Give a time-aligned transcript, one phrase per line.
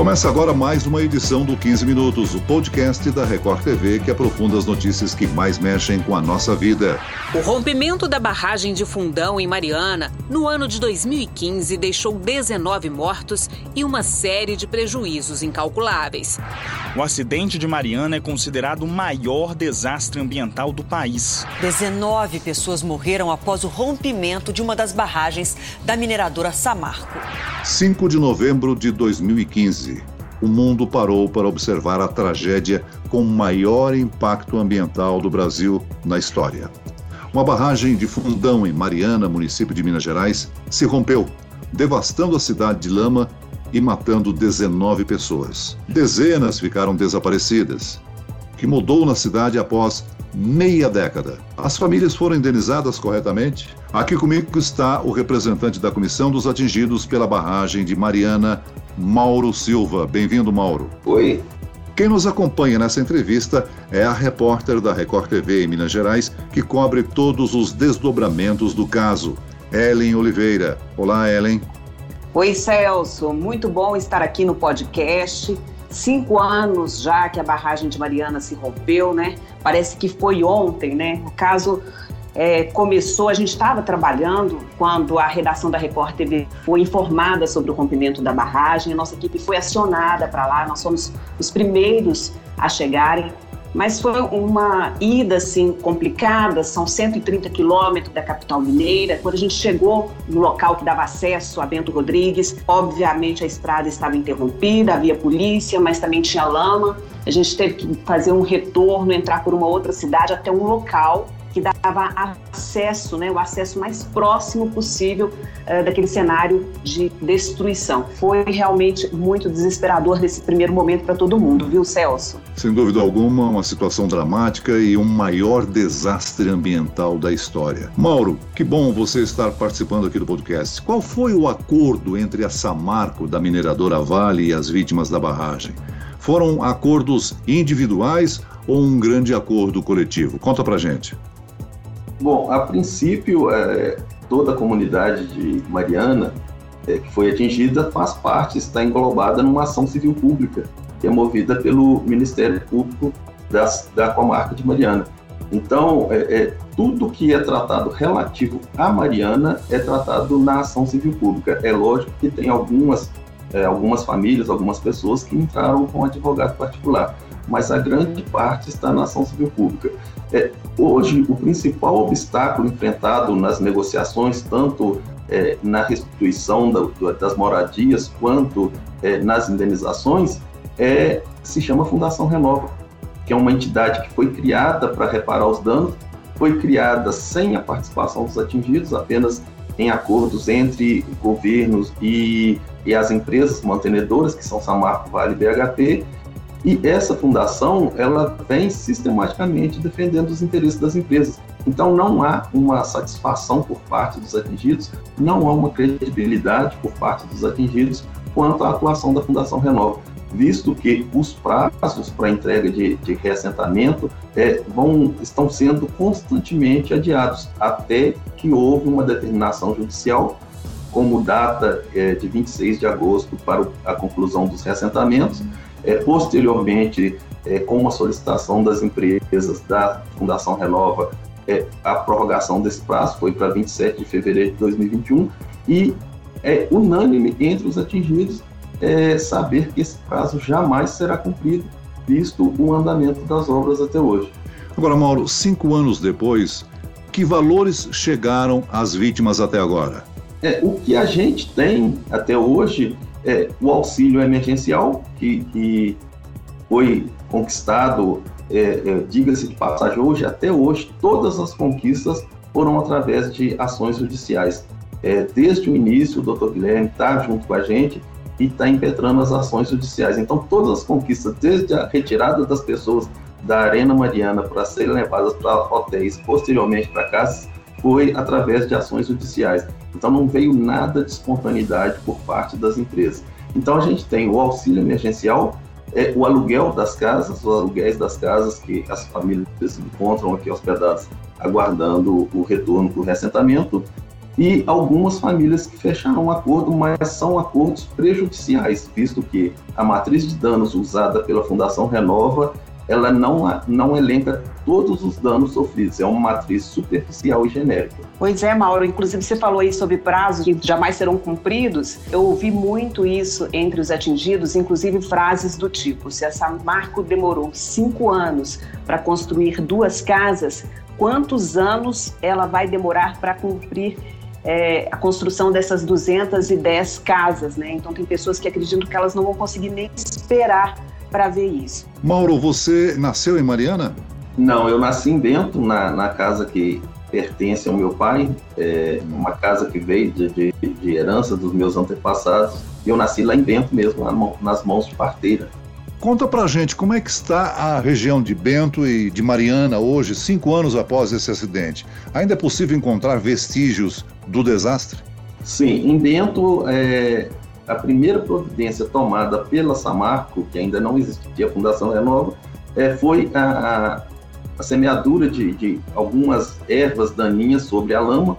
[0.00, 4.56] Começa agora mais uma edição do 15 Minutos, o podcast da Record TV que aprofunda
[4.56, 6.98] as notícias que mais mexem com a nossa vida.
[7.34, 13.50] O rompimento da barragem de Fundão em Mariana, no ano de 2015, deixou 19 mortos
[13.76, 16.40] e uma série de prejuízos incalculáveis.
[16.96, 21.46] O acidente de Mariana é considerado o maior desastre ambiental do país.
[21.60, 27.20] 19 pessoas morreram após o rompimento de uma das barragens da mineradora Samarco.
[27.62, 29.89] 5 de novembro de 2015
[30.40, 36.70] o mundo parou para observar a tragédia com maior impacto ambiental do Brasil na história.
[37.32, 41.26] Uma barragem de Fundão, em Mariana, município de Minas Gerais, se rompeu,
[41.72, 43.28] devastando a cidade de Lama
[43.72, 45.76] e matando 19 pessoas.
[45.88, 48.00] Dezenas ficaram desaparecidas.
[48.56, 51.38] Que mudou na cidade após meia década.
[51.56, 53.68] As famílias foram indenizadas corretamente?
[53.92, 58.62] Aqui comigo está o representante da comissão dos atingidos pela barragem de Mariana,
[59.00, 60.06] Mauro Silva.
[60.06, 60.90] Bem-vindo, Mauro.
[61.06, 61.42] Oi.
[61.96, 66.62] Quem nos acompanha nessa entrevista é a repórter da Record TV em Minas Gerais, que
[66.62, 69.36] cobre todos os desdobramentos do caso,
[69.72, 70.78] Ellen Oliveira.
[70.96, 71.60] Olá, Ellen.
[72.34, 73.32] Oi, Celso.
[73.32, 75.58] Muito bom estar aqui no podcast.
[75.88, 79.34] Cinco anos já que a barragem de Mariana se rompeu, né?
[79.62, 81.22] Parece que foi ontem, né?
[81.26, 81.82] O caso
[82.34, 87.70] é, começou, a gente estava trabalhando quando a redação da Record TV foi informada sobre
[87.70, 92.32] o rompimento da barragem, a nossa equipe foi acionada para lá, nós fomos os primeiros
[92.56, 93.32] a chegarem,
[93.72, 99.18] mas foi uma ida assim complicada, são 130 quilômetros da capital mineira.
[99.22, 103.88] Quando a gente chegou no local que dava acesso a Bento Rodrigues, obviamente a estrada
[103.88, 106.96] estava interrompida, havia polícia, mas também tinha lama.
[107.30, 111.28] A gente teve que fazer um retorno, entrar por uma outra cidade até um local
[111.52, 118.04] que dava acesso, né, o acesso mais próximo possível uh, daquele cenário de destruição.
[118.16, 122.40] Foi realmente muito desesperador nesse primeiro momento para todo mundo, viu, Celso?
[122.56, 127.92] Sem dúvida alguma, uma situação dramática e um maior desastre ambiental da história.
[127.96, 130.82] Mauro, que bom você estar participando aqui do podcast.
[130.82, 135.72] Qual foi o acordo entre a Samarco, da mineradora Vale, e as vítimas da barragem?
[136.20, 140.38] Foram acordos individuais ou um grande acordo coletivo?
[140.38, 141.16] Conta pra gente.
[142.20, 143.96] Bom, a princípio, é,
[144.28, 146.32] toda a comunidade de Mariana
[146.86, 150.64] é, que foi atingida faz parte, está englobada numa ação civil pública,
[151.00, 153.12] que é movida pelo Ministério Público
[153.50, 155.04] das, da comarca de Mariana.
[155.52, 161.12] Então, é, é, tudo que é tratado relativo a Mariana é tratado na ação civil
[161.12, 161.58] pública.
[161.62, 163.10] É lógico que tem algumas,
[163.52, 167.16] é, algumas famílias, algumas pessoas que entraram com advogado particular,
[167.48, 169.90] mas a grande parte está na ação civil pública.
[170.32, 178.12] É, hoje, o principal obstáculo enfrentado nas negociações, tanto é, na restituição da, das moradias
[178.20, 178.70] quanto
[179.02, 180.40] é, nas indenizações,
[180.78, 182.70] é, se chama Fundação Renova,
[183.26, 185.94] que é uma entidade que foi criada para reparar os danos,
[186.36, 189.42] foi criada sem a participação dos atingidos, apenas
[189.78, 196.04] em acordos entre governos e, e as empresas mantenedoras, que são Samarco, Vale e BHP,
[196.64, 201.40] e essa fundação, ela vem sistematicamente defendendo os interesses das empresas.
[201.66, 207.26] Então não há uma satisfação por parte dos atingidos, não há uma credibilidade por parte
[207.26, 208.04] dos atingidos
[208.34, 209.98] quanto à atuação da Fundação Renova,
[210.32, 217.48] visto que os prazos para entrega de, de reassentamento é, vão, estão sendo constantemente adiados,
[217.58, 220.38] até que houve uma determinação judicial
[220.92, 225.42] como data é, de 26 de agosto para a conclusão dos reassentamentos,
[225.84, 231.10] é, posteriormente, é, com uma solicitação das empresas da Fundação Renova,
[231.48, 235.28] é, a prorrogação desse prazo foi para 27 de fevereiro de 2021
[235.66, 235.94] e
[236.42, 238.42] é unânime entre os atingidos
[238.80, 241.64] é, saber que esse prazo jamais será cumprido,
[242.06, 244.30] visto o andamento das obras até hoje.
[244.76, 246.64] Agora, Mauro, cinco anos depois,
[247.12, 250.04] que valores chegaram às vítimas até agora?
[250.42, 255.96] É, o que a gente tem até hoje é, o auxílio emergencial, que, que
[256.68, 263.32] foi conquistado, é, é, diga-se de passagem, hoje, até hoje, todas as conquistas foram através
[263.32, 264.66] de ações judiciais.
[265.02, 268.00] É, desde o início, o doutor Guilherme está junto com a gente
[268.40, 270.18] e está impetrando as ações judiciais.
[270.18, 273.08] Então, todas as conquistas, desde a retirada das pessoas
[273.42, 277.48] da Arena Mariana para serem levadas para hotéis, posteriormente para casas,
[277.80, 279.66] foi através de ações judiciais.
[279.94, 283.24] Então não veio nada de espontaneidade por parte das empresas.
[283.54, 285.58] Então a gente tem o auxílio emergencial,
[285.94, 290.50] é, o aluguel das casas, os aluguéis das casas que as famílias se encontram aqui
[290.50, 291.08] hospedadas
[291.38, 293.82] aguardando o retorno do reassentamento,
[294.40, 300.26] e algumas famílias que fecharam um acordo, mas são acordos prejudiciais, visto que a matriz
[300.26, 302.54] de danos usada pela Fundação Renova
[302.88, 307.94] ela não, não elenca todos os danos sofridos, é uma matriz superficial e genérica.
[308.18, 311.98] Pois é, Mauro, inclusive você falou aí sobre prazos que jamais serão cumpridos.
[312.10, 317.50] Eu ouvi muito isso entre os atingidos, inclusive frases do tipo: se essa Marco demorou
[317.52, 320.64] cinco anos para construir duas casas,
[320.98, 323.96] quantos anos ela vai demorar para cumprir
[324.44, 327.72] é, a construção dessas 210 casas, né?
[327.72, 330.78] Então tem pessoas que acreditam que elas não vão conseguir nem esperar
[331.10, 331.86] para ver isso.
[332.02, 333.94] Mauro, você nasceu em Mariana?
[334.38, 339.32] Não, eu nasci em Bento, na, na casa que pertence ao meu pai, é uma
[339.32, 342.60] casa que veio de, de, de herança dos meus antepassados.
[342.86, 345.48] E eu nasci lá em Bento mesmo, nas mãos de parteira.
[345.98, 350.14] Conta pra gente como é que está a região de Bento e de Mariana hoje,
[350.14, 351.84] cinco anos após esse acidente.
[352.14, 355.00] Ainda é possível encontrar vestígios do desastre?
[355.42, 356.00] Sim, em
[356.68, 357.28] é,
[357.66, 362.34] a primeira providência tomada pela Samarco, que ainda não existia a Fundação Renova,
[362.76, 364.02] é, foi a,
[364.58, 368.36] a semeadura de, de, algumas ervas daninhas sobre a lama,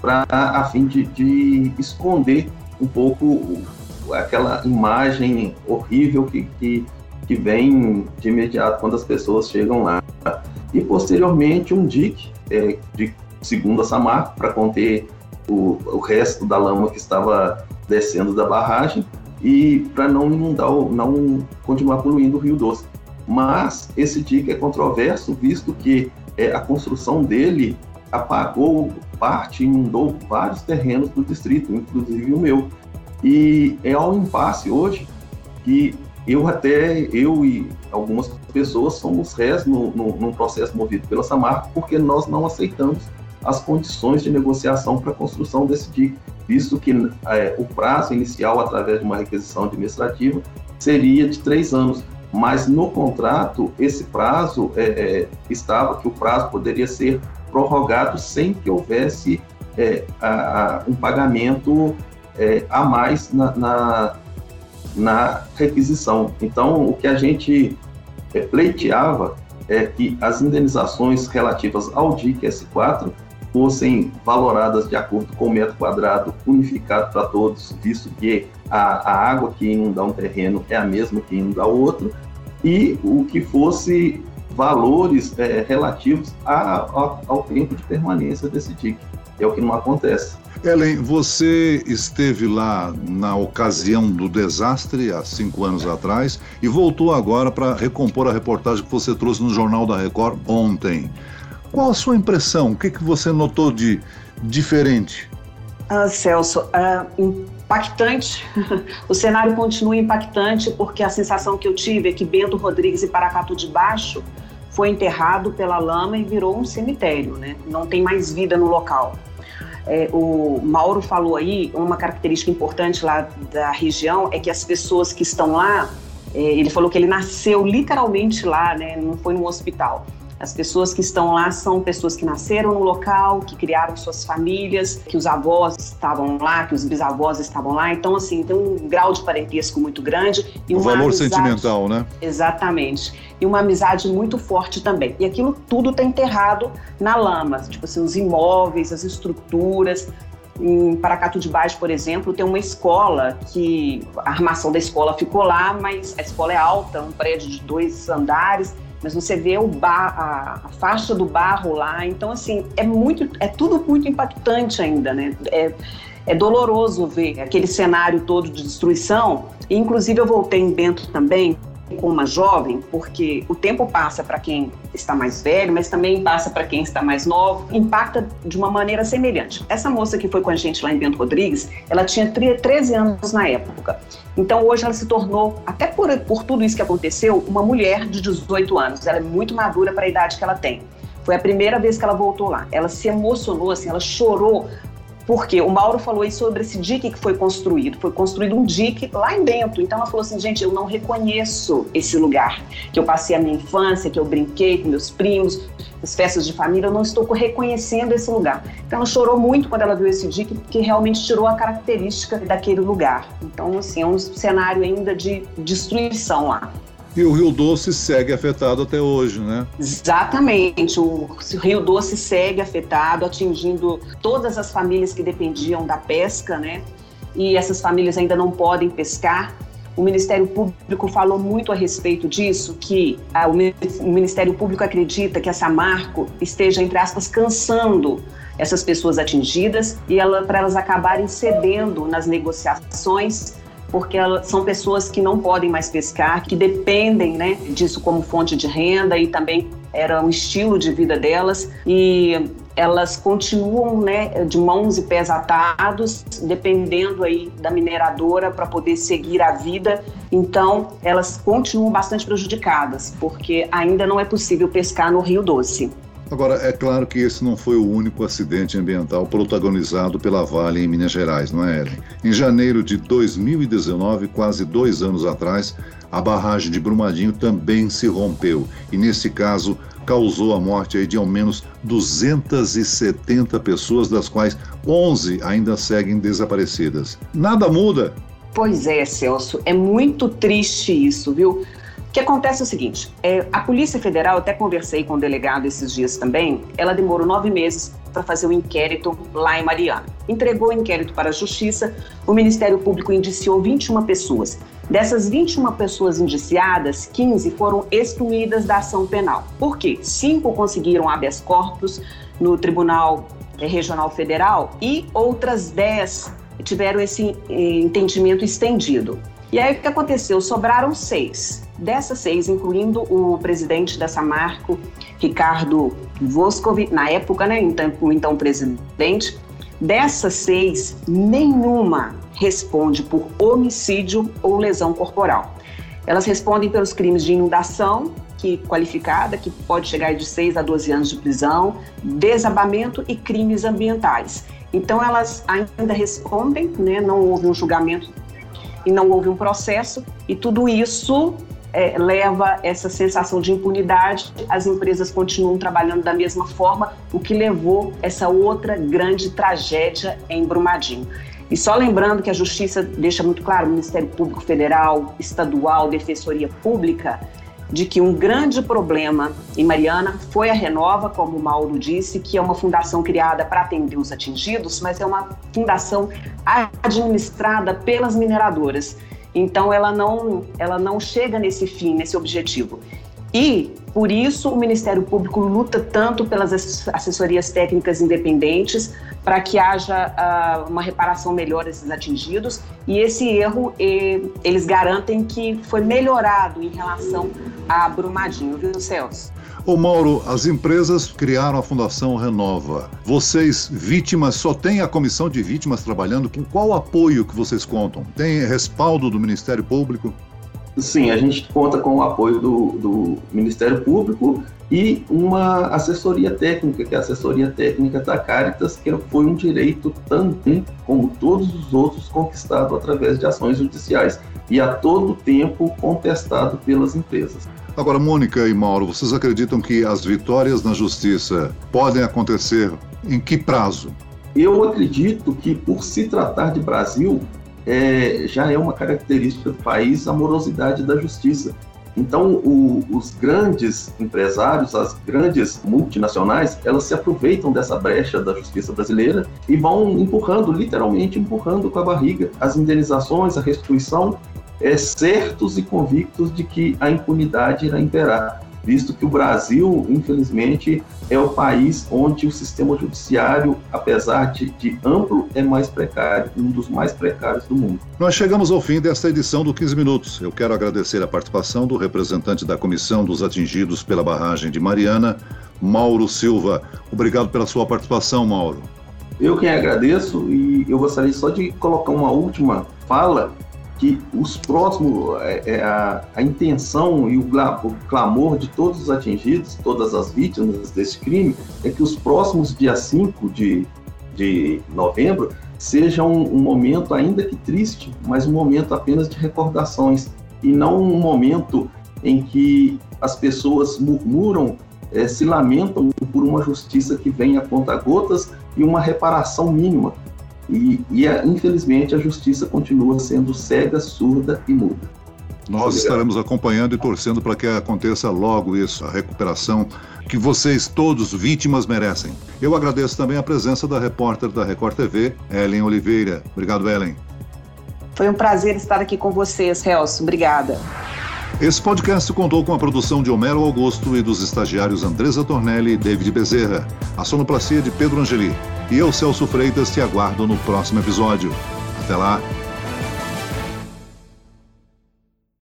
[0.00, 2.48] pra, a, fim de, de, esconder
[2.80, 3.62] um pouco
[4.12, 6.86] aquela imagem horrível que, que,
[7.26, 10.02] que vem de imediato quando as pessoas chegam lá.
[10.72, 13.14] E posteriormente um dique, é, de,
[13.48, 15.08] segundo a Samarco, para conter
[15.48, 19.04] o, o resto da lama que estava descendo da barragem
[19.42, 22.84] e para não inundar, não continuar poluindo o Rio Doce.
[23.26, 27.76] Mas esse dique é controverso, visto que é, a construção dele
[28.10, 32.68] apagou parte, inundou vários terrenos do distrito, inclusive o meu.
[33.22, 35.06] E é ao impasse hoje
[35.64, 35.94] que
[36.26, 41.98] eu até, eu e algumas pessoas somos réis no, no, processo movido pela Samarco, porque
[41.98, 42.98] nós não aceitamos
[43.44, 46.18] as condições de negociação para a construção desse dique
[46.48, 46.92] visto que
[47.26, 50.40] é, o prazo inicial, através de uma requisição administrativa,
[50.78, 52.02] seria de três anos.
[52.32, 57.20] Mas no contrato, esse prazo é, é, estava que o prazo poderia ser
[57.50, 59.40] prorrogado sem que houvesse
[59.76, 61.94] é, a, a, um pagamento
[62.38, 64.16] é, a mais na, na,
[64.96, 66.32] na, requisição.
[66.40, 67.76] Então, o que a gente
[68.50, 69.36] pleiteava
[69.68, 73.10] é que as indenizações relativas ao DIC S4
[73.52, 79.30] fossem valoradas de acordo com o metro quadrado unificado para todos, visto que a, a
[79.30, 82.12] água que inunda um terreno é a mesma que inunda outro,
[82.62, 88.98] e o que fosse valores é, relativos a, a, ao tempo de permanência desse dique.
[89.38, 90.36] É o que não acontece.
[90.64, 97.48] Ellen, você esteve lá na ocasião do desastre, há cinco anos atrás, e voltou agora
[97.48, 101.08] para recompor a reportagem que você trouxe no Jornal da Record ontem.
[101.72, 102.72] Qual a sua impressão?
[102.72, 104.00] O que, que você notou de
[104.42, 105.28] diferente?
[105.88, 108.44] Ah, Celso, ah, impactante.
[109.08, 113.08] o cenário continua impactante porque a sensação que eu tive é que Bento Rodrigues e
[113.08, 114.22] Paracatu de Baixo
[114.70, 117.56] foi enterrado pela lama e virou um cemitério, né?
[117.66, 119.16] Não tem mais vida no local.
[119.86, 125.12] É, o Mauro falou aí, uma característica importante lá da região é que as pessoas
[125.12, 125.90] que estão lá,
[126.34, 128.96] é, ele falou que ele nasceu literalmente lá, né?
[128.96, 130.06] Não foi num hospital.
[130.40, 134.94] As pessoas que estão lá são pessoas que nasceram no local, que criaram suas famílias,
[134.94, 137.92] que os avós estavam lá, que os bisavós estavam lá.
[137.92, 140.62] Então, assim, tem um grau de parentesco muito grande.
[140.68, 141.34] E o valor amizade...
[141.34, 142.06] sentimental, né?
[142.22, 143.12] Exatamente.
[143.40, 145.16] E uma amizade muito forte também.
[145.18, 147.58] E aquilo tudo está enterrado na lama.
[147.60, 150.08] Tipo assim, os imóveis, as estruturas,
[150.60, 155.42] em Paracatu de Baixo, por exemplo, tem uma escola que a armação da escola ficou
[155.42, 159.68] lá, mas a escola é alta, um prédio de dois andares, mas você vê o
[159.68, 164.82] bar, a, a, faixa do barro lá, então assim é muito, é tudo muito impactante
[164.82, 165.36] ainda, né?
[165.52, 165.72] É,
[166.26, 169.46] é doloroso ver aquele cenário todo de destruição.
[169.70, 171.56] Inclusive eu voltei em Bento também
[171.96, 176.50] com uma jovem, porque o tempo passa para quem está mais velho, mas também passa
[176.50, 179.64] para quem está mais novo, impacta de uma maneira semelhante.
[179.68, 183.32] Essa moça que foi com a gente lá em Bento Rodrigues, ela tinha 13 anos
[183.32, 183.98] na época.
[184.36, 188.20] Então hoje ela se tornou, até por, por tudo isso que aconteceu, uma mulher de
[188.20, 189.06] 18 anos.
[189.06, 190.82] Ela é muito madura para a idade que ela tem.
[191.24, 192.66] Foi a primeira vez que ela voltou lá.
[192.72, 194.66] Ela se emocionou, assim, ela chorou
[195.28, 197.98] porque o Mauro falou aí sobre esse dique que foi construído.
[198.00, 199.82] Foi construído um dique lá em dentro.
[199.82, 202.62] Então ela falou assim, gente, eu não reconheço esse lugar.
[202.94, 205.68] Que eu passei a minha infância, que eu brinquei com meus primos,
[206.02, 208.64] as festas de família, eu não estou reconhecendo esse lugar.
[208.86, 212.80] Então ela chorou muito quando ela viu esse dique, porque realmente tirou a característica daquele
[212.80, 213.28] lugar.
[213.42, 216.72] Então, assim, é um cenário ainda de destruição lá.
[217.18, 219.66] E o Rio Doce segue afetado até hoje, né?
[219.76, 221.00] Exatamente.
[221.00, 221.28] O
[221.60, 226.80] Rio Doce segue afetado, atingindo todas as famílias que dependiam da pesca, né?
[227.34, 229.52] E essas famílias ainda não podem pescar.
[229.96, 233.52] O Ministério Público falou muito a respeito disso, que ah, o
[234.04, 238.22] Ministério Público acredita que essa Marco esteja, entre aspas, cansando
[238.56, 243.54] essas pessoas atingidas e ela, para elas acabarem cedendo nas negociações
[243.90, 248.66] porque são pessoas que não podem mais pescar, que dependem né, disso como fonte de
[248.66, 254.98] renda e também era um estilo de vida delas e elas continuam né, de mãos
[254.98, 260.04] e pés atados, dependendo aí da mineradora para poder seguir a vida.
[260.30, 265.90] Então, elas continuam bastante prejudicadas, porque ainda não é possível pescar no Rio Doce.
[266.30, 270.88] Agora, é claro que esse não foi o único acidente ambiental protagonizado pela Vale em
[270.88, 271.98] Minas Gerais, não é, Ellen?
[272.22, 275.74] Em janeiro de 2019, quase dois anos atrás,
[276.12, 281.26] a barragem de Brumadinho também se rompeu e, nesse caso, causou a morte de ao
[281.26, 284.56] menos 270 pessoas, das quais
[284.86, 287.18] 11 ainda seguem desaparecidas.
[287.34, 288.14] Nada muda.
[288.54, 291.64] Pois é, Celso, é muito triste isso, viu?
[292.08, 295.66] O que acontece é o seguinte: é, a Polícia Federal, até conversei com o delegado
[295.66, 300.06] esses dias também, ela demorou nove meses para fazer o um inquérito lá em Mariana.
[300.26, 301.94] Entregou o inquérito para a Justiça,
[302.26, 304.58] o Ministério Público indiciou 21 pessoas.
[304.88, 309.44] Dessas 21 pessoas indiciadas, 15 foram excluídas da ação penal.
[309.58, 309.98] Por quê?
[310.00, 312.00] Cinco conseguiram habeas corpus
[312.40, 313.28] no Tribunal
[313.60, 316.32] eh, Regional Federal e outras 10
[316.64, 319.18] tiveram esse eh, entendimento estendido.
[319.52, 320.40] E aí o que aconteceu?
[320.40, 321.67] Sobraram seis.
[321.78, 324.78] Dessas seis, incluindo o presidente da Samarco,
[325.18, 329.38] Ricardo Voscovi, na época, né, então, o então presidente,
[329.80, 335.54] dessas seis, nenhuma responde por homicídio ou lesão corporal.
[336.04, 340.92] Elas respondem pelos crimes de inundação, que qualificada, que pode chegar de 6 a 12
[340.92, 344.44] anos de prisão, desabamento e crimes ambientais.
[344.72, 348.10] Então elas ainda respondem, né, não houve um julgamento
[348.86, 351.34] e não houve um processo, e tudo isso
[351.78, 357.32] é, leva essa sensação de impunidade, as empresas continuam trabalhando da mesma forma, o que
[357.32, 361.06] levou essa outra grande tragédia em Brumadinho.
[361.48, 366.48] E só lembrando que a Justiça deixa muito claro, o Ministério Público Federal, Estadual, Defensoria
[366.64, 367.20] Pública,
[367.70, 372.36] de que um grande problema em Mariana foi a Renova, como o Mauro disse, que
[372.36, 376.08] é uma fundação criada para atender os atingidos, mas é uma fundação
[376.82, 378.96] administrada pelas mineradoras.
[379.34, 382.80] Então ela não, ela não chega nesse fim, nesse objetivo.
[383.32, 390.14] E por isso o Ministério Público luta tanto pelas assessorias técnicas independentes para que haja
[390.66, 396.62] uh, uma reparação melhor desses atingidos e esse erro eh, eles garantem que foi melhorado
[396.62, 397.28] em relação
[397.68, 399.30] a Brumadinho, viu, Celso?
[399.68, 402.90] Ô Mauro, as empresas criaram a Fundação Renova.
[403.04, 406.30] Vocês, vítimas, só tem a comissão de vítimas trabalhando?
[406.30, 408.02] Com qual apoio que vocês contam?
[408.16, 410.10] Tem respaldo do Ministério Público?
[410.78, 416.84] Sim, a gente conta com o apoio do, do Ministério Público e uma assessoria técnica,
[416.84, 421.72] que é a assessoria técnica da Caritas, que foi um direito também, como todos os
[421.72, 424.20] outros, conquistado através de ações judiciais
[424.50, 427.48] e a todo tempo contestado pelas empresas.
[427.76, 432.72] Agora, Mônica e Mauro, vocês acreditam que as vitórias na justiça podem acontecer
[433.06, 433.90] em que prazo?
[434.34, 437.20] Eu acredito que, por se tratar de Brasil,
[437.66, 441.54] é, já é uma característica do país a morosidade da justiça.
[441.98, 448.72] Então, o, os grandes empresários, as grandes multinacionais, elas se aproveitam dessa brecha da justiça
[448.72, 454.18] brasileira e vão empurrando, literalmente empurrando com a barriga, as indenizações, a restituição.
[454.60, 460.82] É, certos e convictos de que a impunidade irá imperar, visto que o Brasil, infelizmente,
[461.08, 466.50] é o país onde o sistema judiciário, apesar de, de, amplo, é mais precário, um
[466.50, 467.80] dos mais precários do mundo.
[467.98, 470.20] Nós chegamos ao fim desta edição do 15 Minutos.
[470.20, 475.16] Eu quero agradecer a participação do representante da Comissão dos Atingidos pela Barragem de Mariana,
[475.62, 476.60] Mauro Silva.
[476.92, 478.60] Obrigado pela sua participação, Mauro.
[479.18, 483.32] Eu quem agradeço e eu gostaria só de colocar uma última fala
[483.78, 488.90] que os próximos, é, é, a, a, intenção e o, o, clamor de todos os
[488.90, 493.66] atingidos, todas as vítimas desse crime, é que os próximos dias 5 de,
[494.16, 500.10] de novembro sejam um, um momento, ainda que triste, mas um momento apenas de recordações,
[500.42, 501.70] e não um momento
[502.02, 504.56] em que as pessoas murmuram,
[504.92, 509.92] é, se lamentam por uma justiça que vem a conta-gotas e uma reparação mínima.
[510.48, 514.88] E, e infelizmente a justiça continua sendo cega, surda e muda.
[515.48, 519.66] Nós estaremos acompanhando e torcendo para que aconteça logo isso, a recuperação
[520.06, 522.12] que vocês todos, vítimas, merecem.
[522.40, 526.22] Eu agradeço também a presença da repórter da Record TV, Ellen Oliveira.
[526.32, 526.96] Obrigado, Ellen.
[527.94, 530.02] Foi um prazer estar aqui com vocês, Celso.
[530.02, 530.58] Obrigada.
[531.40, 535.76] Esse podcast contou com a produção de Homero Augusto e dos estagiários Andresa Tornelli e
[535.76, 536.66] David Bezerra,
[536.96, 538.34] a sonoplastia de Pedro Angeli.
[538.68, 541.32] E eu, Celso Freitas, te aguardo no próximo episódio.
[541.84, 542.20] Até lá!